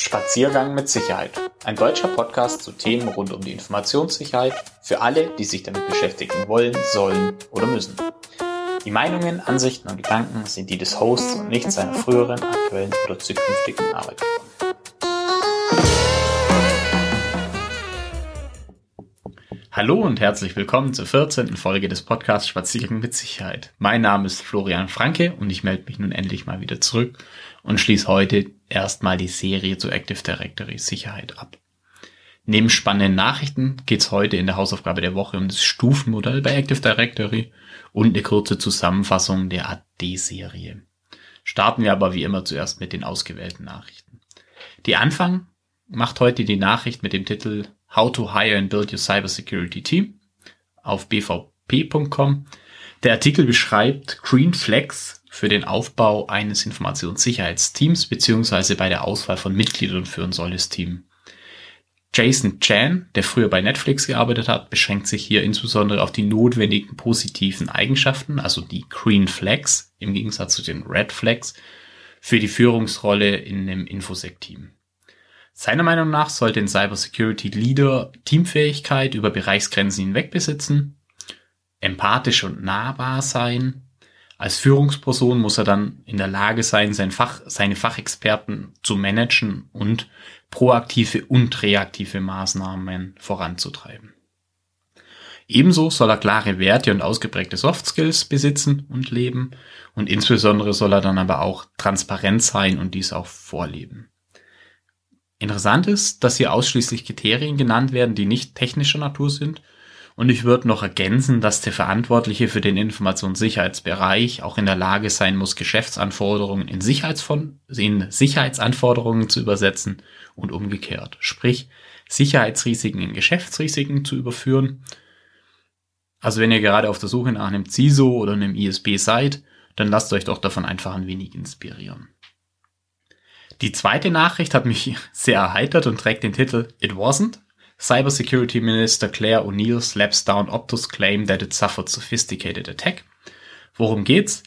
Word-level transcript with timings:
Spaziergang 0.00 0.72
mit 0.74 0.88
Sicherheit. 0.88 1.38
Ein 1.62 1.76
deutscher 1.76 2.08
Podcast 2.08 2.62
zu 2.62 2.72
Themen 2.72 3.08
rund 3.08 3.34
um 3.34 3.42
die 3.42 3.52
Informationssicherheit 3.52 4.54
für 4.80 5.02
alle, 5.02 5.28
die 5.36 5.44
sich 5.44 5.62
damit 5.62 5.86
beschäftigen 5.86 6.48
wollen, 6.48 6.74
sollen 6.94 7.34
oder 7.50 7.66
müssen. 7.66 7.96
Die 8.86 8.90
Meinungen, 8.90 9.40
Ansichten 9.40 9.90
und 9.90 9.98
Gedanken 9.98 10.46
sind 10.46 10.70
die 10.70 10.78
des 10.78 10.98
Hosts 10.98 11.34
und 11.34 11.50
nicht 11.50 11.70
seiner 11.70 11.92
früheren, 11.92 12.42
aktuellen 12.42 12.92
oder 13.04 13.18
zukünftigen 13.18 13.94
Arbeitgeber. 13.94 14.49
Hallo 19.80 19.98
und 19.98 20.20
herzlich 20.20 20.56
willkommen 20.56 20.92
zur 20.92 21.06
14. 21.06 21.56
Folge 21.56 21.88
des 21.88 22.02
Podcasts 22.02 22.46
Spaziergang 22.46 22.98
mit 22.98 23.14
Sicherheit. 23.14 23.72
Mein 23.78 24.02
Name 24.02 24.26
ist 24.26 24.42
Florian 24.42 24.88
Franke 24.88 25.32
und 25.36 25.48
ich 25.48 25.64
melde 25.64 25.84
mich 25.86 25.98
nun 25.98 26.12
endlich 26.12 26.44
mal 26.44 26.60
wieder 26.60 26.82
zurück 26.82 27.16
und 27.62 27.80
schließe 27.80 28.06
heute 28.06 28.50
erstmal 28.68 29.16
die 29.16 29.26
Serie 29.26 29.78
zu 29.78 29.88
Active 29.88 30.22
Directory 30.22 30.76
Sicherheit 30.76 31.38
ab. 31.38 31.56
Neben 32.44 32.68
spannenden 32.68 33.14
Nachrichten 33.14 33.78
geht's 33.86 34.10
heute 34.10 34.36
in 34.36 34.44
der 34.44 34.56
Hausaufgabe 34.56 35.00
der 35.00 35.14
Woche 35.14 35.38
um 35.38 35.48
das 35.48 35.62
Stufenmodell 35.62 36.42
bei 36.42 36.54
Active 36.56 36.82
Directory 36.82 37.50
und 37.92 38.08
eine 38.08 38.22
kurze 38.22 38.58
Zusammenfassung 38.58 39.48
der 39.48 39.70
AD-Serie. 39.70 40.82
Starten 41.42 41.84
wir 41.84 41.92
aber 41.92 42.12
wie 42.12 42.24
immer 42.24 42.44
zuerst 42.44 42.80
mit 42.80 42.92
den 42.92 43.02
ausgewählten 43.02 43.64
Nachrichten. 43.64 44.20
Die 44.84 44.96
Anfang 44.96 45.46
macht 45.88 46.20
heute 46.20 46.44
die 46.44 46.58
Nachricht 46.58 47.02
mit 47.02 47.14
dem 47.14 47.24
Titel 47.24 47.64
How 47.94 48.12
to 48.12 48.32
Hire 48.32 48.56
and 48.56 48.68
Build 48.68 48.92
Your 48.92 48.98
Cybersecurity 48.98 49.82
Team 49.82 50.20
auf 50.82 51.08
bvp.com. 51.08 52.46
Der 53.02 53.12
Artikel 53.12 53.44
beschreibt 53.44 54.22
Green 54.22 54.54
Flags 54.54 55.22
für 55.30 55.48
den 55.48 55.64
Aufbau 55.64 56.26
eines 56.26 56.66
Informationssicherheitsteams 56.66 58.06
beziehungsweise 58.06 58.76
bei 58.76 58.88
der 58.88 59.04
Auswahl 59.04 59.36
von 59.36 59.54
Mitgliedern 59.54 60.06
für 60.06 60.22
ein 60.22 60.32
solches 60.32 60.68
Team. 60.68 61.04
Jason 62.12 62.58
Chan, 62.58 63.08
der 63.14 63.22
früher 63.22 63.48
bei 63.48 63.60
Netflix 63.60 64.08
gearbeitet 64.08 64.48
hat, 64.48 64.68
beschränkt 64.68 65.06
sich 65.06 65.24
hier 65.24 65.44
insbesondere 65.44 66.02
auf 66.02 66.10
die 66.10 66.24
notwendigen 66.24 66.96
positiven 66.96 67.68
Eigenschaften, 67.68 68.40
also 68.40 68.60
die 68.60 68.84
Green 68.88 69.28
Flags 69.28 69.94
im 70.00 70.12
Gegensatz 70.12 70.56
zu 70.56 70.62
den 70.62 70.82
Red 70.82 71.12
Flags, 71.12 71.54
für 72.20 72.40
die 72.40 72.48
Führungsrolle 72.48 73.36
in 73.36 73.60
einem 73.60 73.86
Infosec-Team. 73.86 74.70
Seiner 75.62 75.82
Meinung 75.82 76.08
nach 76.08 76.30
sollte 76.30 76.58
ein 76.58 76.68
Cybersecurity 76.68 77.48
Leader 77.48 78.12
Teamfähigkeit 78.24 79.14
über 79.14 79.28
Bereichsgrenzen 79.28 80.06
hinweg 80.06 80.30
besitzen, 80.30 80.98
empathisch 81.80 82.44
und 82.44 82.64
nahbar 82.64 83.20
sein, 83.20 83.82
als 84.38 84.56
Führungsperson 84.56 85.38
muss 85.38 85.58
er 85.58 85.64
dann 85.64 86.00
in 86.06 86.16
der 86.16 86.28
Lage 86.28 86.62
sein, 86.62 86.94
sein 86.94 87.10
Fach, 87.10 87.42
seine 87.44 87.76
Fachexperten 87.76 88.72
zu 88.82 88.96
managen 88.96 89.68
und 89.74 90.08
proaktive 90.48 91.26
und 91.26 91.62
reaktive 91.62 92.22
Maßnahmen 92.22 93.16
voranzutreiben. 93.18 94.14
Ebenso 95.46 95.90
soll 95.90 96.08
er 96.08 96.16
klare 96.16 96.58
Werte 96.58 96.90
und 96.90 97.02
ausgeprägte 97.02 97.58
Soft 97.58 97.84
Skills 97.84 98.24
besitzen 98.24 98.86
und 98.88 99.10
leben 99.10 99.50
und 99.94 100.08
insbesondere 100.08 100.72
soll 100.72 100.94
er 100.94 101.02
dann 101.02 101.18
aber 101.18 101.42
auch 101.42 101.66
transparent 101.76 102.42
sein 102.42 102.78
und 102.78 102.94
dies 102.94 103.12
auch 103.12 103.26
vorleben. 103.26 104.10
Interessant 105.40 105.88
ist, 105.88 106.22
dass 106.22 106.36
hier 106.36 106.52
ausschließlich 106.52 107.04
Kriterien 107.04 107.56
genannt 107.56 107.92
werden, 107.92 108.14
die 108.14 108.26
nicht 108.26 108.54
technischer 108.54 108.98
Natur 108.98 109.28
sind 109.30 109.60
und 110.20 110.28
ich 110.28 110.44
würde 110.44 110.68
noch 110.68 110.82
ergänzen, 110.82 111.40
dass 111.40 111.62
der 111.62 111.72
Verantwortliche 111.72 112.48
für 112.48 112.60
den 112.60 112.76
Informationssicherheitsbereich 112.76 114.42
auch 114.42 114.58
in 114.58 114.66
der 114.66 114.76
Lage 114.76 115.08
sein 115.08 115.34
muss, 115.34 115.56
Geschäftsanforderungen 115.56 116.68
in, 116.68 116.80
in 116.80 118.10
Sicherheitsanforderungen 118.10 119.30
zu 119.30 119.40
übersetzen 119.40 120.02
und 120.34 120.52
umgekehrt. 120.52 121.16
Sprich, 121.20 121.70
Sicherheitsrisiken 122.06 123.00
in 123.00 123.14
Geschäftsrisiken 123.14 124.04
zu 124.04 124.14
überführen. 124.14 124.84
Also 126.20 126.42
wenn 126.42 126.52
ihr 126.52 126.60
gerade 126.60 126.90
auf 126.90 126.98
der 126.98 127.08
Suche 127.08 127.32
nach 127.32 127.48
einem 127.48 127.64
CISO 127.64 128.10
oder 128.10 128.34
einem 128.34 128.54
ISB 128.54 128.98
seid, 128.98 129.42
dann 129.74 129.88
lasst 129.88 130.12
euch 130.12 130.24
doch 130.24 130.36
davon 130.36 130.66
einfach 130.66 130.94
ein 130.94 131.06
wenig 131.06 131.34
inspirieren. 131.34 132.08
Die 133.60 133.72
zweite 133.72 134.10
Nachricht 134.10 134.54
hat 134.54 134.66
mich 134.66 134.96
sehr 135.12 135.40
erheitert 135.40 135.86
und 135.86 135.98
trägt 136.00 136.22
den 136.22 136.32
Titel 136.32 136.68
It 136.80 136.92
Wasn't 136.92 137.38
Cybersecurity 137.78 138.60
Minister 138.60 139.08
Claire 139.08 139.46
O'Neill 139.46 139.80
slaps 139.80 140.24
down 140.24 140.50
Optus 140.50 140.88
claim 140.90 141.26
that 141.26 141.40
it 141.40 141.54
suffered 141.54 141.88
sophisticated 141.88 142.68
attack. 142.68 143.04
Worum 143.74 144.04
geht's? 144.04 144.42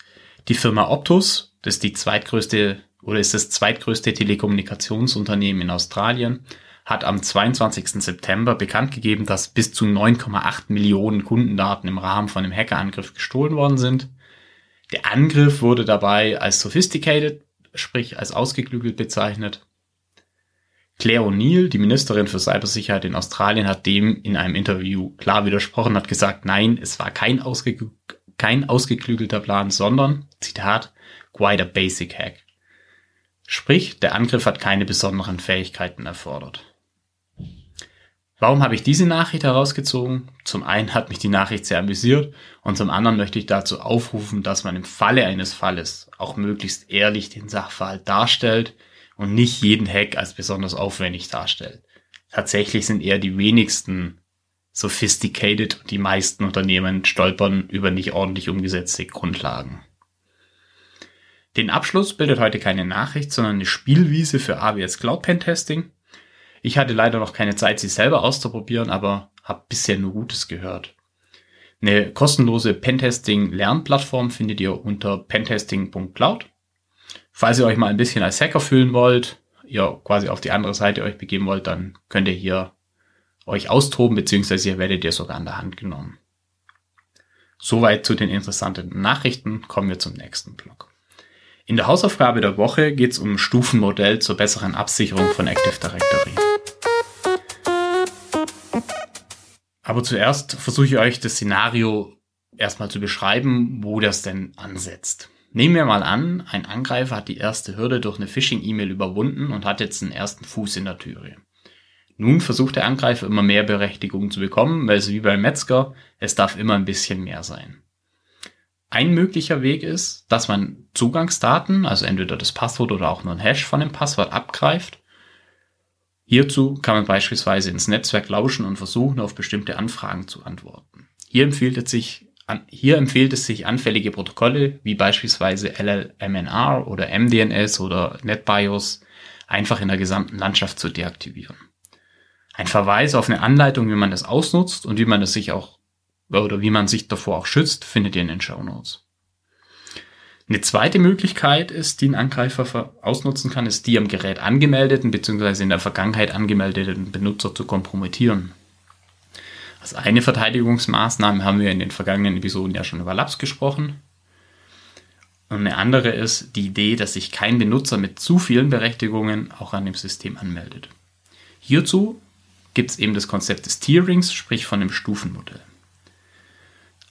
Die 0.48 0.54
Firma 0.54 0.90
Optus, 0.90 1.56
das 1.64 1.76
ist 1.76 1.84
die 1.84 1.94
zweitgrößte 1.94 2.84
oder 3.02 3.20
ist 3.20 3.34
das 3.34 3.50
zweitgrößte 3.50 4.14
Telekommunikationsunternehmen 4.14 5.64
in 5.64 5.70
Australien, 5.72 6.46
hat 6.86 7.04
am 7.04 7.24
22. 7.24 8.04
September 8.04 8.56
bekannt 8.56 8.94
gegeben, 8.94 9.26
dass 9.26 9.48
bis 9.48 9.74
zu 9.74 9.86
9,8 9.86 10.66
Millionen 10.68 11.24
Kundendaten 11.24 11.88
im 11.88 11.98
Rahmen 11.98 12.28
von 12.28 12.44
einem 12.44 12.56
Hackerangriff 12.56 13.14
gestohlen 13.14 13.56
worden 13.56 13.78
sind. 13.78 14.10
Der 14.92 15.12
Angriff 15.12 15.62
wurde 15.62 15.86
dabei 15.86 16.40
als 16.40 16.60
sophisticated, 16.60 17.43
sprich 17.74 18.20
als 18.20 18.32
ausgeklügelt 18.32 18.96
bezeichnet. 18.96 19.66
Claire 21.00 21.24
O'Neill, 21.24 21.70
die 21.70 21.80
Ministerin 21.80 22.28
für 22.28 22.40
Cybersicherheit 22.40 23.06
in 23.06 23.16
Australien, 23.16 23.68
hat 23.68 23.86
dem 23.86 24.22
in 24.22 24.38
einem 24.38 24.56
Interview 24.56 25.10
klar 25.18 25.46
widersprochen, 25.46 25.96
hat 25.96 26.08
gesagt, 26.08 26.46
nein, 26.46 26.78
es 26.82 27.00
war 27.00 27.12
kein, 27.12 27.42
ausge 27.42 27.92
kein 28.38 28.70
ausgeklügelter 28.70 29.40
Plan, 29.40 29.72
sondern, 29.72 30.28
Zitat, 30.40 30.94
quite 31.34 31.64
a 31.64 31.66
basic 31.66 32.18
hack. 32.18 32.44
Sprich, 33.48 34.00
der 34.00 34.16
Angriff 34.16 34.46
hat 34.46 34.60
keine 34.60 34.86
besonderen 34.86 35.40
Fähigkeiten 35.40 36.06
erfordert. 36.06 36.73
Warum 38.40 38.62
habe 38.62 38.76
ich 38.76 38.84
diese 38.84 39.06
Nachricht 39.06 39.44
herausgezogen? 39.44 40.30
Zum 40.44 40.64
einen 40.64 40.94
hat 40.94 41.10
mich 41.10 41.20
die 41.20 41.30
Nachricht 41.30 41.66
sehr 41.66 41.80
amüsiert 41.80 42.34
und 42.62 42.78
zum 42.78 42.90
anderen 42.90 43.18
möchte 43.18 43.40
ich 43.40 43.46
dazu 43.46 43.80
aufrufen, 43.80 44.44
dass 44.44 44.64
man 44.64 44.76
im 44.76 44.84
Falle 44.84 45.26
eines 45.26 45.54
Falles 45.54 46.10
auch 46.18 46.36
möglichst 46.36 46.90
ehrlich 46.90 47.30
den 47.30 47.48
Sachverhalt 47.48 48.08
darstellt, 48.08 48.76
und 49.16 49.34
nicht 49.34 49.62
jeden 49.62 49.88
Hack 49.88 50.18
als 50.18 50.34
besonders 50.34 50.74
aufwendig 50.74 51.30
darstellt. 51.30 51.84
Tatsächlich 52.30 52.86
sind 52.86 53.02
eher 53.02 53.20
die 53.20 53.38
wenigsten 53.38 54.20
sophisticated 54.72 55.82
und 55.82 55.92
die 55.92 56.00
meisten 56.00 56.44
Unternehmen 56.44 57.06
stolpern 57.06 57.70
über 57.70 57.92
nicht 57.92 58.14
ordentlich 58.14 58.50
umgesetzte 58.50 59.06
Grundlagen. 59.06 59.84
Den 61.56 61.70
Abschluss 61.70 62.18
bildet 62.18 62.40
heute 62.40 62.58
keine 62.58 62.84
Nachricht, 62.84 63.32
sondern 63.32 63.56
eine 63.56 63.68
Spielwiese 63.68 64.40
für 64.40 64.60
AWS 64.60 64.98
Cloud 64.98 65.22
Pen 65.22 65.40
Testing. 65.40 65.92
Ich 66.66 66.78
hatte 66.78 66.94
leider 66.94 67.20
noch 67.20 67.34
keine 67.34 67.56
Zeit, 67.56 67.82
sie 67.82 67.90
selber 67.90 68.24
auszuprobieren, 68.24 68.90
aber 68.90 69.32
habe 69.44 69.66
bisher 69.68 70.00
nur 70.00 70.14
Gutes 70.14 70.48
gehört. 70.48 70.96
Eine 71.82 72.14
kostenlose 72.14 72.74
Pentesting 72.74 73.52
Lernplattform 73.52 74.32
findet 74.32 74.62
ihr 74.62 74.84
unter 74.84 75.18
pentesting.cloud. 75.18 76.46
Falls 77.34 77.60
ihr 77.60 77.66
euch 77.66 77.76
mal 77.76 77.88
ein 77.88 77.98
bisschen 77.98 78.24
als 78.24 78.40
Hacker 78.40 78.62
fühlen 78.62 78.94
wollt, 78.94 79.42
ihr 79.66 80.00
quasi 80.06 80.30
auf 80.30 80.40
die 80.40 80.52
andere 80.52 80.74
Seite 80.74 81.04
euch 81.04 81.18
begeben 81.18 81.46
wollt, 81.48 81.68
dann 81.68 81.98
könnt 82.08 82.30
ihr 82.30 82.34
hier 82.34 82.72
euch 83.46 83.70
austoben, 83.70 84.16
beziehungsweise 84.16 84.70
ihr 84.70 84.78
werdet 84.78 85.04
ihr 85.04 85.12
sogar 85.12 85.36
an 85.36 85.46
der 85.46 85.58
Hand 85.58 85.76
genommen. 85.76 86.18
Soweit 87.60 88.06
zu 88.06 88.16
den 88.16 88.30
interessanten 88.30 89.02
Nachrichten. 89.02 89.68
Kommen 89.68 89.90
wir 89.90 90.00
zum 90.00 90.14
nächsten 90.14 90.56
Blog. 90.56 90.94
In 91.66 91.76
der 91.76 91.88
Hausaufgabe 91.88 92.40
der 92.40 92.56
Woche 92.56 92.94
geht 92.94 93.12
es 93.12 93.20
um 93.20 93.38
Stufenmodell 93.38 94.20
zur 94.20 94.38
besseren 94.38 94.76
Absicherung 94.76 95.30
von 95.32 95.48
Active 95.48 95.80
Directory. 95.82 96.53
Aber 99.84 100.02
zuerst 100.04 100.54
versuche 100.54 100.88
ich 100.88 100.98
euch 100.98 101.20
das 101.20 101.34
Szenario 101.34 102.18
erstmal 102.58 102.90
zu 102.90 103.00
beschreiben, 103.00 103.84
wo 103.84 104.00
das 104.00 104.22
denn 104.22 104.54
ansetzt. 104.56 105.30
Nehmen 105.52 105.76
wir 105.76 105.86
mal 105.86 106.02
an, 106.02 106.42
ein 106.50 106.66
Angreifer 106.66 107.18
hat 107.18 107.28
die 107.28 107.38
erste 107.38 107.78
Hürde 107.78 108.00
durch 108.00 108.18
eine 108.18 108.28
Phishing-E-Mail 108.28 108.90
überwunden 108.90 109.52
und 109.52 109.66
hat 109.66 109.82
jetzt 109.82 110.02
einen 110.02 110.12
ersten 110.12 110.46
Fuß 110.46 110.78
in 110.78 110.86
der 110.86 110.98
Türe. 110.98 111.36
Nun 112.18 112.42
versucht 112.42 112.76
der 112.76 112.86
Angreifer 112.86 113.28
immer 113.28 113.44
mehr 113.44 113.64
Berechtigung 113.64 114.32
zu 114.32 114.40
bekommen, 114.40 114.88
weil 114.88 114.98
es 114.98 115.10
wie 115.10 115.20
beim 115.20 115.42
Metzger, 115.42 115.94
es 116.18 116.36
darf 116.36 116.58
immer 116.58 116.76
ein 116.76 116.86
bisschen 116.86 117.24
mehr 117.24 117.44
sein. 117.44 117.84
Ein 118.90 119.14
möglicher 119.14 119.62
Weg 119.62 119.84
ist, 119.84 120.32
dass 120.32 120.48
man 120.48 120.88
Zugangsdaten, 120.94 121.86
also 121.86 122.06
entweder 122.06 122.38
das 122.38 122.52
Passwort 122.52 122.92
oder 122.92 123.10
auch 123.10 123.24
nur 123.24 123.34
ein 123.34 123.40
Hash 123.40 123.66
von 123.66 123.80
dem 123.80 123.92
Passwort 123.92 124.32
abgreift. 124.32 125.03
Hierzu 126.26 126.76
kann 126.76 126.96
man 126.96 127.06
beispielsweise 127.06 127.70
ins 127.70 127.88
Netzwerk 127.88 128.30
lauschen 128.30 128.66
und 128.66 128.78
versuchen, 128.78 129.20
auf 129.20 129.36
bestimmte 129.36 129.78
Anfragen 129.78 130.28
zu 130.28 130.44
antworten. 130.44 131.08
Hier 131.28 131.44
empfiehlt 131.44 131.78
es 131.78 131.92
sich 131.92 132.28
hier 132.70 132.98
empfiehlt 132.98 133.34
es 133.34 133.46
sich, 133.46 133.66
anfällige 133.66 134.12
Protokolle 134.12 134.80
wie 134.84 134.96
beispielsweise 134.96 135.74
LLMNR 135.80 136.88
oder 136.88 137.08
MDNS 137.08 137.80
oder 137.80 138.18
NetBIOS 138.24 139.02
einfach 139.48 139.82
in 139.82 139.88
der 139.88 139.98
gesamten 139.98 140.38
Landschaft 140.38 140.80
zu 140.80 140.90
deaktivieren. 140.90 141.56
Ein 142.54 142.68
Verweis 142.68 143.16
auf 143.16 143.30
eine 143.30 143.42
Anleitung, 143.42 143.90
wie 143.90 143.96
man 143.96 144.12
das 144.12 144.24
ausnutzt 144.24 144.86
und 144.86 145.00
wie 145.00 145.06
man 145.06 145.22
es 145.22 145.34
sich 145.34 145.52
auch 145.52 145.80
oder 146.30 146.62
wie 146.62 146.70
man 146.70 146.88
sich 146.88 147.08
davor 147.08 147.38
auch 147.38 147.46
schützt, 147.46 147.86
findet 147.86 148.16
ihr 148.16 148.22
in 148.22 148.28
den 148.28 148.42
Show 148.42 148.62
Notes. 148.62 149.08
Eine 150.50 150.62
zweite 150.62 151.00
Möglichkeit 151.00 151.72
ist, 151.72 152.02
die 152.02 152.10
ein 152.10 152.16
Angreifer 152.16 152.94
ausnutzen 153.02 153.50
kann, 153.50 153.66
ist 153.66 153.88
die 153.88 153.98
am 153.98 154.10
Gerät 154.10 154.40
angemeldeten 154.40 155.10
bzw. 155.10 155.64
in 155.64 155.70
der 155.70 155.80
Vergangenheit 155.80 156.32
angemeldeten 156.32 157.12
Benutzer 157.12 157.56
zu 157.56 157.66
kompromittieren. 157.66 158.52
Als 159.80 159.94
eine 159.94 160.22
Verteidigungsmaßnahme 160.22 161.44
haben 161.44 161.60
wir 161.60 161.72
in 161.72 161.80
den 161.80 161.92
vergangenen 161.92 162.38
Episoden 162.38 162.76
ja 162.76 162.84
schon 162.84 163.00
über 163.00 163.14
Labs 163.14 163.38
gesprochen. 163.38 164.02
Und 165.50 165.60
eine 165.60 165.78
andere 165.78 166.10
ist 166.10 166.56
die 166.56 166.68
Idee, 166.68 166.96
dass 166.96 167.14
sich 167.14 167.32
kein 167.32 167.58
Benutzer 167.58 167.98
mit 167.98 168.20
zu 168.20 168.40
vielen 168.40 168.70
Berechtigungen 168.70 169.52
auch 169.52 169.74
an 169.74 169.86
dem 169.86 169.94
System 169.94 170.38
anmeldet. 170.38 170.90
Hierzu 171.60 172.22
gibt 172.74 172.92
es 172.92 173.00
eben 173.00 173.14
das 173.14 173.28
Konzept 173.28 173.66
des 173.66 173.80
Tierings, 173.80 174.34
sprich 174.34 174.66
von 174.66 174.80
dem 174.80 174.92
Stufenmodell. 174.92 175.62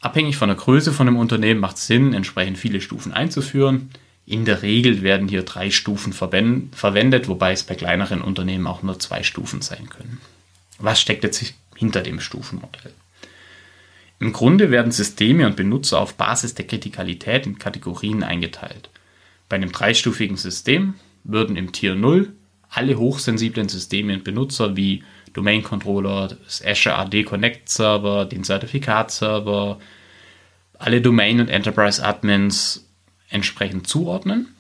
Abhängig 0.03 0.37
von 0.37 0.49
der 0.49 0.57
Größe 0.57 0.93
von 0.93 1.07
einem 1.07 1.17
Unternehmen 1.17 1.61
macht 1.61 1.77
es 1.77 1.87
Sinn, 1.87 2.13
entsprechend 2.13 2.59
viele 2.59 2.81
Stufen 2.81 3.13
einzuführen. 3.13 3.91
In 4.27 4.45
der 4.45 4.63
Regel 4.63 5.03
werden 5.03 5.29
hier 5.29 5.45
drei 5.45 5.71
Stufen 5.71 6.13
verwendet, 6.13 7.29
wobei 7.29 7.53
es 7.53 7.63
bei 7.63 7.77
kleineren 7.77 8.21
Unternehmen 8.21 8.67
auch 8.67 8.83
nur 8.83 8.99
zwei 8.99 9.23
Stufen 9.23 9.63
sein 9.63 9.89
können. 9.89 10.21
Was 10.79 11.01
steckt 11.01 11.23
jetzt 11.23 11.55
hinter 11.77 12.03
dem 12.03 12.21
Stufenmodell? 12.21 12.93
Im 14.19 14.33
Grunde 14.33 14.73
werden 14.73 14.91
Systeme 14.91 15.47
und 15.47 15.57
Benutzer 15.57 16.01
auf 16.01 16.15
Basis 16.15 16.55
der 16.55 16.67
Kritikalität 16.67 17.47
in 17.47 17.59
Kategorien 17.59 18.25
eingeteilt. 18.25 18.91
Bei 19.49 19.57
einem 19.57 19.71
dreistufigen 19.71 20.37
System 20.37 20.95
würden 21.23 21.57
im 21.57 21.71
Tier 21.71 21.95
0 21.95 22.33
alle 22.71 22.99
hochsensiblen 22.99 23.69
Systeme 23.69 24.15
und 24.15 24.25
Benutzer 24.25 24.77
wie 24.77 25.05
Domain 25.33 25.63
Controller, 25.63 26.37
das 26.45 26.65
Azure 26.65 26.97
AD 26.97 27.25
Connect 27.25 27.69
Server, 27.69 28.25
den 28.25 28.45
Zertifikatserver, 28.45 29.79
alle 30.79 31.01
Domain 31.01 31.41
und 31.41 31.49
Enterprise 31.49 32.05
Admins 32.05 32.85
entsprechend 33.31 33.87
zuordnen. 33.87 34.55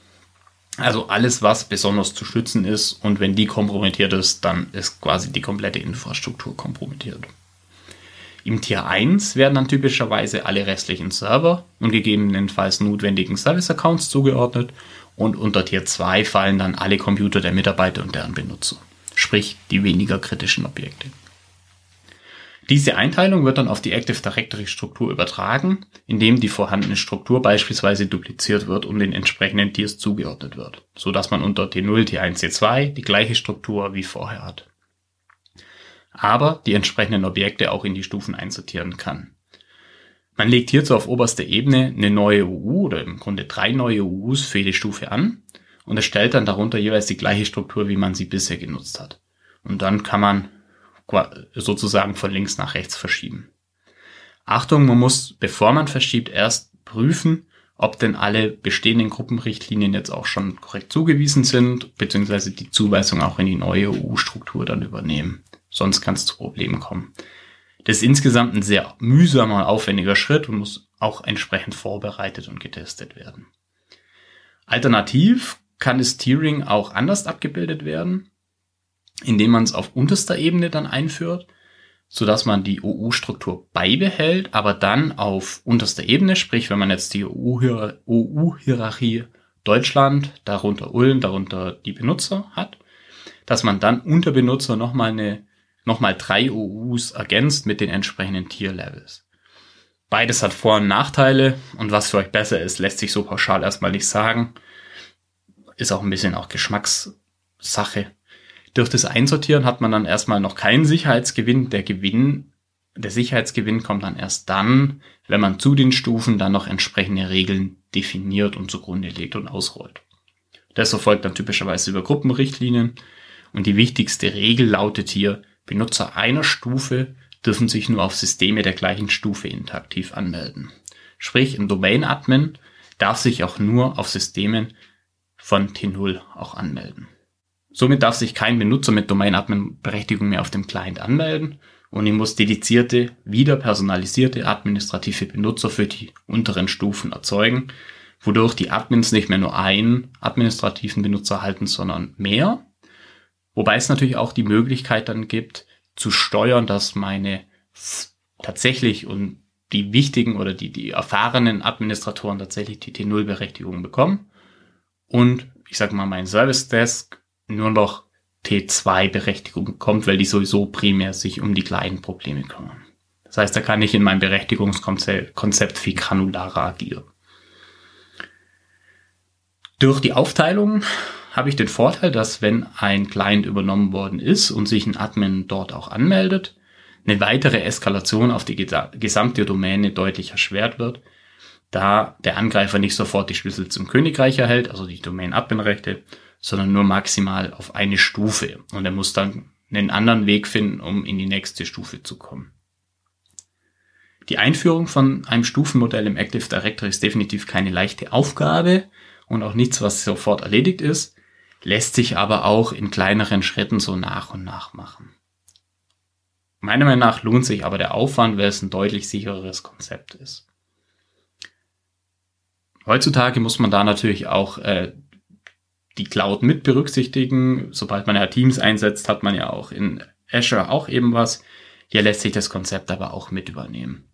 Also 0.79 1.09
alles, 1.09 1.43
was 1.43 1.65
besonders 1.65 2.15
zu 2.15 2.25
schützen 2.25 2.65
ist 2.65 2.93
und 3.05 3.21
wenn 3.21 3.35
die 3.35 3.47
kompromittiert 3.47 4.13
ist, 4.15 4.45
dann 4.45 4.69
ist 4.73 5.01
quasi 5.03 5.31
die 5.31 5.43
komplette 5.43 5.79
Infrastruktur 5.79 6.57
kompromittiert. 6.57 7.27
Im 8.45 8.61
Tier 8.61 8.87
1 8.87 9.37
werden 9.37 9.55
dann 9.55 9.69
typischerweise 9.69 10.47
alle 10.47 10.67
restlichen 10.67 11.11
Server 11.11 11.65
und 11.79 11.93
gegebenenfalls 11.93 12.81
notwendigen 12.81 13.37
Service-Accounts 13.37 14.09
zugeordnet 14.09 14.71
und 15.15 15.37
unter 15.37 15.65
Tier 15.65 15.85
2 15.85 16.25
fallen 16.25 16.59
dann 16.59 16.75
alle 16.75 16.97
Computer 16.97 17.41
der 17.41 17.53
Mitarbeiter 17.53 18.03
und 18.03 18.15
deren 18.15 18.33
Benutzer 18.33 18.79
sprich 19.15 19.57
die 19.71 19.85
weniger 19.85 20.19
kritischen 20.19 20.67
Objekte. 20.67 21.09
Diese 22.71 22.97
Einteilung 22.97 23.45
wird 23.45 23.59
dann 23.59 23.69
auf 23.69 23.83
die 23.83 23.93
Active 23.93 24.23
Directory 24.23 24.67
Struktur 24.67 25.11
übertragen, 25.11 25.85
indem 26.07 26.39
die 26.39 26.49
vorhandene 26.49 26.97
Struktur 26.97 27.43
beispielsweise 27.43 28.07
dupliziert 28.07 28.69
wird 28.69 28.87
und 28.87 29.01
den 29.01 29.13
entsprechenden 29.13 29.73
Tiers 29.73 29.99
zugeordnet 29.99 30.57
wird, 30.57 30.87
so 30.97 31.11
dass 31.11 31.31
man 31.31 31.43
unter 31.43 31.65
T0, 31.65 32.09
T1, 32.09 32.41
T2 32.41 32.93
die 32.93 33.03
gleiche 33.03 33.35
Struktur 33.35 33.95
wie 33.95 34.05
vorher 34.05 34.45
hat. 34.45 34.71
Aber 36.13 36.63
die 36.65 36.75
entsprechenden 36.75 37.25
Objekte 37.25 37.73
auch 37.73 37.85
in 37.85 37.95
die 37.95 38.05
Stufen 38.05 38.35
einsortieren 38.35 38.97
kann. 38.97 39.35
Man 40.37 40.49
legt 40.49 40.71
hierzu 40.71 40.95
auf 40.95 41.09
oberster 41.09 41.45
Ebene 41.45 41.93
eine 41.97 42.11
neue 42.11 42.47
UU 42.47 42.87
oder 42.87 43.03
im 43.03 43.19
Grunde 43.19 43.45
drei 43.45 43.73
neue 43.73 44.05
UUs 44.05 44.47
für 44.47 44.59
jede 44.59 44.73
Stufe 44.73 45.11
an 45.11 45.43
und 45.85 45.97
erstellt 45.97 46.35
dann 46.35 46.47
darunter 46.47 46.79
jeweils 46.79 47.07
die 47.07 47.17
gleiche 47.17 47.47
Struktur, 47.47 47.89
wie 47.89 47.97
man 47.97 48.15
sie 48.15 48.25
bisher 48.25 48.57
genutzt 48.57 49.01
hat. 49.01 49.21
Und 49.65 49.83
dann 49.83 50.03
kann 50.03 50.21
man 50.21 50.49
sozusagen 51.55 52.15
von 52.15 52.31
links 52.31 52.57
nach 52.57 52.75
rechts 52.75 52.97
verschieben. 52.97 53.51
Achtung, 54.45 54.87
man 54.87 54.99
muss, 54.99 55.35
bevor 55.35 55.73
man 55.73 55.87
verschiebt, 55.87 56.29
erst 56.29 56.73
prüfen, 56.85 57.47
ob 57.77 57.99
denn 57.99 58.17
alle 58.17 58.49
bestehenden 58.49 59.11
Gruppenrichtlinien 59.11 59.93
jetzt 59.93 60.11
auch 60.11 60.27
schon 60.27 60.61
korrekt 60.61 60.93
zugewiesen 60.93 61.45
sind, 61.45 61.97
beziehungsweise 61.97 62.53
die 62.53 62.71
Zuweisung 62.71 63.21
auch 63.23 63.39
in 63.39 63.47
die 63.47 63.57
neue 63.57 63.91
EU-Struktur 63.91 64.65
dann 64.65 64.83
übernehmen. 64.83 65.45
Sonst 65.69 66.01
kann 66.01 66.15
es 66.15 66.27
zu 66.27 66.37
Problemen 66.37 66.81
kommen. 66.81 67.13
Das 67.85 67.97
ist 67.97 68.03
insgesamt 68.05 68.55
ein 68.55 68.63
sehr 68.63 68.95
mühsamer, 69.01 69.69
aufwendiger 69.69 70.17
Schritt 70.17 70.49
und 70.49 70.59
muss 70.59 70.89
auch 70.99 71.25
entsprechend 71.25 71.75
vorbereitet 71.75 72.47
und 72.47 72.61
getestet 72.61 73.17
werden. 73.17 73.47
Alternativ 74.67 75.59
kann 75.83 75.99
das 75.99 76.17
Tiering 76.17 76.63
auch 76.63 76.95
anders 76.95 77.27
abgebildet 77.27 77.85
werden, 77.85 78.31
indem 79.25 79.51
man 79.51 79.65
es 79.65 79.75
auf 79.75 79.97
unterster 79.97 80.39
Ebene 80.39 80.71
dann 80.71 80.87
einführt, 80.87 81.49
so 82.07 82.25
dass 82.25 82.47
man 82.47 82.63
die 82.63 82.83
OU-Struktur 82.83 83.67
beibehält, 83.73 84.55
aber 84.55 84.75
dann 84.75 85.19
auf 85.19 85.61
unterster 85.65 86.09
Ebene, 86.09 86.37
sprich, 86.37 86.71
wenn 86.71 86.79
man 86.79 86.91
jetzt 86.91 87.15
die 87.15 87.25
OU-Hierarchie 87.25 89.25
Deutschland, 89.65 90.41
darunter 90.45 90.95
Ulm, 90.95 91.21
darunter 91.21 91.73
die 91.73 91.93
Benutzer 91.93 92.49
hat, 92.53 92.79
dass 93.45 93.65
man 93.65 93.81
dann 93.81 94.03
unter 94.03 94.31
Benutzer 94.31 94.77
nochmal 94.77 95.11
eine, 95.11 95.49
nochmal 95.85 96.15
drei 96.17 96.53
OUs 96.53 97.11
ergänzt 97.11 97.67
mit 97.67 97.81
den 97.81 97.91
entsprechenden 97.91 98.49
Tier-Levels. 98.49 99.27
Beides 100.11 100.45
hat 100.45 100.53
Vor- 100.53 100.77
und 100.77 100.87
Nachteile 100.87 101.59
und 101.77 101.91
was 101.91 102.11
für 102.11 102.19
euch 102.19 102.31
besser 102.31 102.61
ist, 102.61 102.79
lässt 102.79 103.01
sich 103.01 103.11
so 103.11 103.25
pauschal 103.25 103.65
erstmal 103.65 103.91
nicht 103.91 104.07
sagen 104.07 104.55
ist 105.83 105.93
auch 105.93 106.03
ein 106.03 106.11
bisschen 106.11 106.35
auch 106.35 106.49
Geschmackssache. 106.49 108.13
Durch 108.75 108.89
das 108.89 109.05
Einsortieren 109.05 109.65
hat 109.65 109.81
man 109.81 109.93
dann 109.93 110.07
erstmal 110.07 110.41
noch 110.41 110.55
keinen 110.55 110.87
Sicherheitsgewinn. 110.87 111.69
Der 111.69 111.83
Gewinn, 111.83 112.53
der 112.97 113.11
Sicherheitsgewinn 113.11 113.83
kommt 113.83 114.03
dann 114.03 114.17
erst 114.17 114.49
dann, 114.49 115.03
wenn 115.29 115.41
man 115.41 115.59
zu 115.59 115.75
den 115.75 115.93
Stufen 115.93 116.39
dann 116.39 116.53
noch 116.53 116.67
entsprechende 116.67 117.29
Regeln 117.29 117.77
definiert 117.95 118.57
und 118.57 118.71
zugrunde 118.71 119.09
legt 119.09 119.37
und 119.37 119.49
ausrollt. 119.49 120.01
Das 120.75 120.93
erfolgt 120.95 121.27
dann 121.27 121.35
typischerweise 121.35 121.91
über 121.91 122.03
Gruppenrichtlinien 122.03 122.95
und 123.53 123.67
die 123.67 123.77
wichtigste 123.77 124.33
Regel 124.33 124.67
lautet 124.67 125.11
hier, 125.11 125.43
Benutzer 125.67 126.17
einer 126.17 126.45
Stufe 126.45 127.15
dürfen 127.45 127.69
sich 127.69 127.89
nur 127.89 128.03
auf 128.03 128.15
Systeme 128.15 128.63
der 128.63 128.73
gleichen 128.73 129.11
Stufe 129.11 129.49
interaktiv 129.49 130.15
anmelden. 130.15 130.73
Sprich, 131.19 131.59
ein 131.59 131.69
Domain-Admin 131.69 132.59
darf 132.99 133.19
sich 133.19 133.45
auch 133.45 133.59
nur 133.59 133.99
auf 133.99 134.09
Systemen 134.09 134.75
von 135.43 135.71
T0 135.71 136.21
auch 136.37 136.55
anmelden. 136.55 137.09
Somit 137.73 138.05
darf 138.05 138.15
sich 138.15 138.33
kein 138.33 138.61
Benutzer 138.61 138.93
mit 138.93 139.11
Domain-Admin-Berechtigung 139.11 140.29
mehr 140.29 140.41
auf 140.41 140.51
dem 140.51 140.69
Client 140.69 141.01
anmelden 141.01 141.59
und 141.91 142.07
ich 142.07 142.13
muss 142.13 142.37
dedizierte, 142.37 143.17
wieder 143.25 143.57
personalisierte 143.57 144.47
administrative 144.47 145.27
Benutzer 145.27 145.69
für 145.69 145.89
die 145.89 146.13
unteren 146.27 146.69
Stufen 146.69 147.11
erzeugen, 147.11 147.69
wodurch 148.21 148.55
die 148.55 148.71
Admins 148.71 149.11
nicht 149.11 149.29
mehr 149.29 149.39
nur 149.39 149.59
einen 149.59 150.13
administrativen 150.21 151.03
Benutzer 151.03 151.43
halten, 151.43 151.67
sondern 151.67 152.15
mehr. 152.19 152.65
Wobei 153.53 153.75
es 153.75 153.89
natürlich 153.89 154.17
auch 154.17 154.33
die 154.33 154.45
Möglichkeit 154.45 155.09
dann 155.09 155.27
gibt, 155.27 155.67
zu 155.97 156.13
steuern, 156.13 156.69
dass 156.69 156.95
meine 156.95 157.41
tatsächlich 158.41 159.09
und 159.09 159.43
die 159.73 159.93
wichtigen 159.93 160.37
oder 160.37 160.55
die, 160.55 160.71
die 160.71 160.91
erfahrenen 160.91 161.63
Administratoren 161.63 162.39
tatsächlich 162.39 162.79
die 162.79 162.93
T0-Berechtigung 162.93 163.83
bekommen 163.83 164.31
und 165.13 165.47
ich 165.69 165.77
sage 165.77 165.95
mal, 165.95 166.07
mein 166.07 166.27
Service 166.27 166.69
Desk 166.69 167.23
nur 167.47 167.71
noch 167.71 168.05
T2-Berechtigung 168.45 169.65
bekommt, 169.65 170.07
weil 170.07 170.17
die 170.17 170.25
sowieso 170.25 170.67
primär 170.67 171.13
sich 171.13 171.41
um 171.41 171.55
die 171.55 171.63
kleinen 171.63 172.03
Probleme 172.03 172.43
kümmern. 172.43 172.83
Das 173.25 173.37
heißt, 173.37 173.57
da 173.57 173.61
kann 173.61 173.81
ich 173.83 173.95
in 173.95 174.03
meinem 174.03 174.19
Berechtigungskonzept 174.19 175.79
viel 175.79 175.95
granularer 175.95 176.63
agieren. 176.63 177.05
Durch 179.79 180.01
die 180.01 180.13
Aufteilung 180.13 180.83
habe 181.33 181.49
ich 181.49 181.57
den 181.57 181.69
Vorteil, 181.69 182.11
dass 182.11 182.43
wenn 182.43 182.67
ein 182.77 183.09
Client 183.09 183.47
übernommen 183.47 183.93
worden 183.93 184.19
ist 184.19 184.51
und 184.51 184.67
sich 184.67 184.87
ein 184.87 184.97
Admin 184.97 185.49
dort 185.49 185.73
auch 185.73 185.89
anmeldet, 185.89 186.57
eine 187.07 187.21
weitere 187.21 187.63
Eskalation 187.63 188.31
auf 188.31 188.45
die 188.45 188.55
gesamte 188.57 189.45
Domäne 189.45 189.93
deutlich 189.93 190.31
erschwert 190.33 190.79
wird, 190.79 191.01
da 191.73 192.17
der 192.21 192.37
Angreifer 192.37 192.79
nicht 192.79 192.95
sofort 192.95 193.31
die 193.31 193.35
Schlüssel 193.35 193.69
zum 193.69 193.89
Königreich 193.89 194.39
erhält, 194.39 194.71
also 194.71 194.87
die 194.87 195.01
Domain-Admin-Rechte, 195.01 196.03
sondern 196.39 196.73
nur 196.73 196.85
maximal 196.85 197.53
auf 197.55 197.75
eine 197.75 197.99
Stufe. 197.99 198.61
Und 198.73 198.85
er 198.85 198.93
muss 198.93 199.15
dann 199.15 199.51
einen 199.71 199.91
anderen 199.91 200.27
Weg 200.27 200.47
finden, 200.47 200.81
um 200.81 201.05
in 201.05 201.19
die 201.19 201.27
nächste 201.27 201.65
Stufe 201.65 202.03
zu 202.03 202.19
kommen. 202.19 202.53
Die 204.29 204.39
Einführung 204.39 204.87
von 204.87 205.25
einem 205.27 205.45
Stufenmodell 205.45 206.07
im 206.07 206.17
Active 206.17 206.49
Directory 206.49 206.91
ist 206.91 207.03
definitiv 207.03 207.47
keine 207.47 207.71
leichte 207.71 208.13
Aufgabe 208.13 208.85
und 209.27 209.43
auch 209.43 209.55
nichts, 209.55 209.81
was 209.81 210.05
sofort 210.05 210.43
erledigt 210.43 210.83
ist, 210.83 211.17
lässt 211.63 211.95
sich 211.95 212.17
aber 212.19 212.45
auch 212.45 212.73
in 212.73 212.91
kleineren 212.91 213.43
Schritten 213.43 213.81
so 213.81 213.97
nach 213.97 214.35
und 214.35 214.45
nach 214.45 214.75
machen. 214.75 215.15
Meiner 216.61 216.85
Meinung 216.85 217.01
nach 217.01 217.23
lohnt 217.23 217.47
sich 217.47 217.65
aber 217.65 217.79
der 217.79 217.95
Aufwand, 217.95 218.37
weil 218.37 218.47
es 218.47 218.63
ein 218.63 218.71
deutlich 218.71 219.09
sichereres 219.09 219.63
Konzept 219.63 220.15
ist. 220.15 220.47
Heutzutage 222.87 223.41
muss 223.41 223.59
man 223.59 223.71
da 223.71 223.85
natürlich 223.85 224.27
auch 224.27 224.59
äh, 224.59 224.93
die 225.99 226.05
Cloud 226.05 226.43
mit 226.43 226.63
berücksichtigen. 226.63 227.69
Sobald 227.73 228.07
man 228.07 228.17
ja 228.17 228.27
Teams 228.27 228.59
einsetzt, 228.59 229.09
hat 229.09 229.23
man 229.23 229.35
ja 229.35 229.51
auch 229.51 229.73
in 229.73 230.03
Azure 230.31 230.71
auch 230.71 230.89
eben 230.89 231.13
was. 231.13 231.45
Hier 231.89 232.03
lässt 232.03 232.23
sich 232.23 232.33
das 232.33 232.51
Konzept 232.51 232.91
aber 232.91 233.13
auch 233.13 233.31
mit 233.31 233.49
übernehmen. 233.49 234.09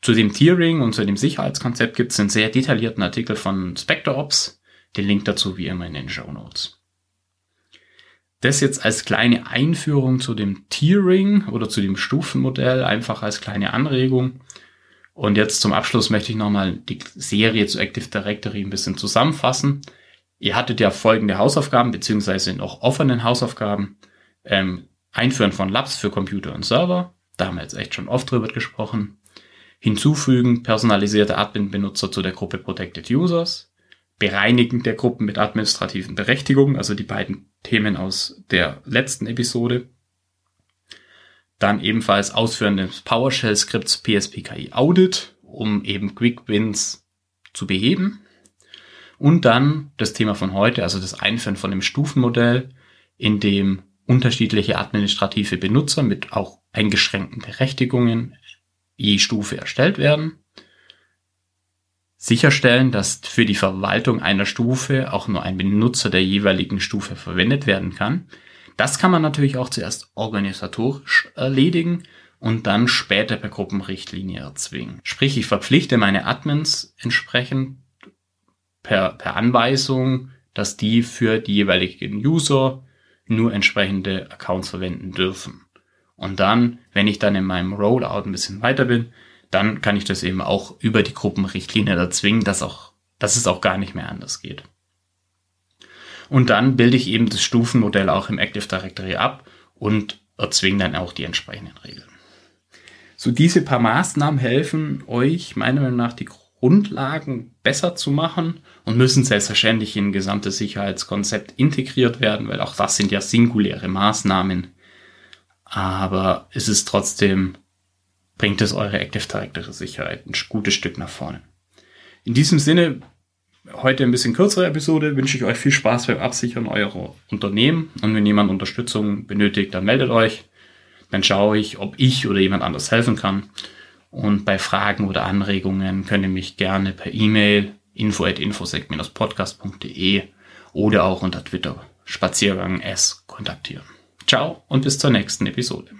Zu 0.00 0.14
dem 0.14 0.32
Tiering 0.32 0.80
und 0.80 0.94
zu 0.94 1.04
dem 1.04 1.16
Sicherheitskonzept 1.16 1.96
gibt 1.96 2.12
es 2.12 2.20
einen 2.20 2.28
sehr 2.28 2.48
detaillierten 2.48 3.02
Artikel 3.02 3.36
von 3.36 3.76
SpectreOps. 3.76 4.60
Den 4.96 5.06
Link 5.06 5.24
dazu 5.24 5.56
wie 5.56 5.66
immer 5.66 5.86
in 5.86 5.94
den 5.94 6.08
Show 6.08 6.30
Notes. 6.30 6.82
Das 8.40 8.60
jetzt 8.60 8.84
als 8.84 9.04
kleine 9.04 9.46
Einführung 9.46 10.18
zu 10.18 10.34
dem 10.34 10.68
Tiering 10.68 11.46
oder 11.46 11.68
zu 11.68 11.80
dem 11.80 11.96
Stufenmodell, 11.96 12.82
einfach 12.82 13.22
als 13.22 13.40
kleine 13.40 13.72
Anregung. 13.72 14.40
Und 15.14 15.36
jetzt 15.36 15.60
zum 15.60 15.72
Abschluss 15.72 16.10
möchte 16.10 16.32
ich 16.32 16.38
nochmal 16.38 16.76
die 16.76 16.98
Serie 17.14 17.66
zu 17.66 17.78
Active 17.78 18.08
Directory 18.08 18.62
ein 18.62 18.70
bisschen 18.70 18.96
zusammenfassen. 18.96 19.82
Ihr 20.38 20.56
hattet 20.56 20.80
ja 20.80 20.90
folgende 20.90 21.38
Hausaufgaben, 21.38 21.90
beziehungsweise 21.90 22.54
noch 22.54 22.80
offenen 22.80 23.22
Hausaufgaben. 23.22 23.98
Ähm, 24.44 24.88
Einführen 25.12 25.52
von 25.52 25.68
Labs 25.68 25.96
für 25.96 26.10
Computer 26.10 26.54
und 26.54 26.64
Server. 26.64 27.14
Da 27.36 27.46
haben 27.46 27.56
wir 27.56 27.62
jetzt 27.62 27.76
echt 27.76 27.94
schon 27.94 28.08
oft 28.08 28.30
drüber 28.30 28.48
gesprochen. 28.48 29.18
Hinzufügen 29.78 30.62
personalisierte 30.62 31.36
Admin-Benutzer 31.36 32.10
zu 32.10 32.22
der 32.22 32.32
Gruppe 32.32 32.58
Protected 32.58 33.10
Users. 33.10 33.72
Bereinigen 34.18 34.82
der 34.82 34.94
Gruppen 34.94 35.26
mit 35.26 35.38
administrativen 35.38 36.14
Berechtigungen, 36.14 36.76
also 36.76 36.94
die 36.94 37.02
beiden 37.02 37.52
Themen 37.62 37.96
aus 37.96 38.42
der 38.50 38.80
letzten 38.84 39.26
Episode. 39.26 39.88
Dann 41.62 41.80
ebenfalls 41.80 42.34
Ausführen 42.34 42.76
des 42.76 43.02
PowerShell-Skripts 43.02 44.02
PSPKI 44.02 44.72
Audit, 44.72 45.36
um 45.42 45.84
eben 45.84 46.16
Quick 46.16 46.48
Wins 46.48 47.06
zu 47.52 47.68
beheben. 47.68 48.18
Und 49.16 49.44
dann 49.44 49.92
das 49.96 50.12
Thema 50.12 50.34
von 50.34 50.54
heute, 50.54 50.82
also 50.82 50.98
das 50.98 51.14
Einführen 51.14 51.56
von 51.56 51.70
dem 51.70 51.80
Stufenmodell, 51.80 52.70
in 53.16 53.38
dem 53.38 53.84
unterschiedliche 54.06 54.76
administrative 54.76 55.56
Benutzer 55.56 56.02
mit 56.02 56.32
auch 56.32 56.58
eingeschränkten 56.72 57.40
Berechtigungen 57.40 58.36
je 58.96 59.18
Stufe 59.18 59.56
erstellt 59.56 59.98
werden. 59.98 60.38
Sicherstellen, 62.16 62.90
dass 62.90 63.20
für 63.22 63.46
die 63.46 63.54
Verwaltung 63.54 64.20
einer 64.20 64.46
Stufe 64.46 65.12
auch 65.12 65.28
nur 65.28 65.44
ein 65.44 65.58
Benutzer 65.58 66.10
der 66.10 66.24
jeweiligen 66.24 66.80
Stufe 66.80 67.14
verwendet 67.14 67.68
werden 67.68 67.94
kann. 67.94 68.26
Das 68.82 68.98
kann 68.98 69.12
man 69.12 69.22
natürlich 69.22 69.58
auch 69.58 69.68
zuerst 69.68 70.10
organisatorisch 70.16 71.28
erledigen 71.36 72.02
und 72.40 72.66
dann 72.66 72.88
später 72.88 73.36
per 73.36 73.48
Gruppenrichtlinie 73.48 74.40
erzwingen. 74.40 74.98
Sprich, 75.04 75.38
ich 75.38 75.46
verpflichte 75.46 75.98
meine 75.98 76.26
Admins 76.26 76.92
entsprechend 76.98 77.78
per, 78.82 79.10
per 79.10 79.36
Anweisung, 79.36 80.30
dass 80.52 80.76
die 80.76 81.04
für 81.04 81.38
die 81.38 81.54
jeweiligen 81.54 82.26
User 82.26 82.82
nur 83.26 83.54
entsprechende 83.54 84.28
Accounts 84.32 84.70
verwenden 84.70 85.12
dürfen. 85.12 85.60
Und 86.16 86.40
dann, 86.40 86.80
wenn 86.92 87.06
ich 87.06 87.20
dann 87.20 87.36
in 87.36 87.44
meinem 87.44 87.74
Rollout 87.74 88.24
ein 88.24 88.32
bisschen 88.32 88.62
weiter 88.62 88.86
bin, 88.86 89.12
dann 89.52 89.80
kann 89.80 89.96
ich 89.96 90.06
das 90.06 90.24
eben 90.24 90.40
auch 90.40 90.80
über 90.80 91.04
die 91.04 91.14
Gruppenrichtlinie 91.14 91.94
erzwingen, 91.94 92.42
dass 92.42 92.62
auch, 92.62 92.94
dass 93.20 93.36
es 93.36 93.46
auch 93.46 93.60
gar 93.60 93.78
nicht 93.78 93.94
mehr 93.94 94.08
anders 94.08 94.40
geht. 94.40 94.64
Und 96.32 96.48
dann 96.48 96.76
bilde 96.76 96.96
ich 96.96 97.08
eben 97.08 97.28
das 97.28 97.42
Stufenmodell 97.42 98.08
auch 98.08 98.30
im 98.30 98.38
Active 98.38 98.66
Directory 98.66 99.16
ab 99.16 99.46
und 99.74 100.22
erzwinge 100.38 100.78
dann 100.78 100.96
auch 100.96 101.12
die 101.12 101.24
entsprechenden 101.24 101.76
Regeln. 101.84 102.08
So 103.16 103.32
diese 103.32 103.60
paar 103.60 103.80
Maßnahmen 103.80 104.40
helfen 104.40 105.04
euch 105.06 105.56
meiner 105.56 105.82
Meinung 105.82 105.98
nach 105.98 106.14
die 106.14 106.24
Grundlagen 106.24 107.54
besser 107.62 107.96
zu 107.96 108.10
machen 108.10 108.60
und 108.86 108.96
müssen 108.96 109.24
selbstverständlich 109.24 109.94
in 109.94 110.06
ein 110.06 110.12
gesamtes 110.12 110.56
Sicherheitskonzept 110.56 111.52
integriert 111.58 112.20
werden, 112.20 112.48
weil 112.48 112.60
auch 112.60 112.74
das 112.76 112.96
sind 112.96 113.12
ja 113.12 113.20
singuläre 113.20 113.88
Maßnahmen. 113.88 114.68
Aber 115.66 116.48
es 116.50 116.66
ist 116.66 116.88
trotzdem, 116.88 117.58
bringt 118.38 118.62
es 118.62 118.72
eure 118.72 118.98
Active 118.98 119.28
Directory 119.28 119.74
Sicherheit 119.74 120.26
ein 120.26 120.32
gutes 120.48 120.72
Stück 120.72 120.96
nach 120.96 121.10
vorne. 121.10 121.42
In 122.24 122.32
diesem 122.32 122.58
Sinne, 122.58 123.02
heute 123.72 124.02
ein 124.04 124.10
bisschen 124.10 124.34
kürzere 124.34 124.66
Episode, 124.66 125.16
wünsche 125.16 125.36
ich 125.36 125.44
euch 125.44 125.56
viel 125.56 125.70
Spaß 125.72 126.08
beim 126.08 126.18
Absichern 126.18 126.66
eurer 126.66 127.14
Unternehmen. 127.30 127.90
Und 128.02 128.14
wenn 128.14 128.26
jemand 128.26 128.50
Unterstützung 128.50 129.26
benötigt, 129.26 129.72
dann 129.74 129.84
meldet 129.84 130.10
euch. 130.10 130.44
Dann 131.10 131.22
schaue 131.22 131.58
ich, 131.58 131.78
ob 131.78 131.94
ich 131.98 132.26
oder 132.26 132.40
jemand 132.40 132.62
anders 132.62 132.90
helfen 132.90 133.16
kann. 133.16 133.50
Und 134.10 134.44
bei 134.44 134.58
Fragen 134.58 135.08
oder 135.08 135.24
Anregungen 135.24 136.04
könnt 136.06 136.24
ihr 136.24 136.30
mich 136.30 136.56
gerne 136.56 136.92
per 136.92 137.14
E-Mail 137.14 137.72
info@infosec-podcast.de 137.94 140.22
oder 140.72 141.04
auch 141.04 141.22
unter 141.22 141.44
Twitter 141.44 141.86
Spaziergang 142.04 142.80
S 142.80 143.22
kontaktieren. 143.26 143.84
Ciao 144.26 144.64
und 144.68 144.84
bis 144.84 144.98
zur 144.98 145.10
nächsten 145.10 145.46
Episode. 145.46 145.92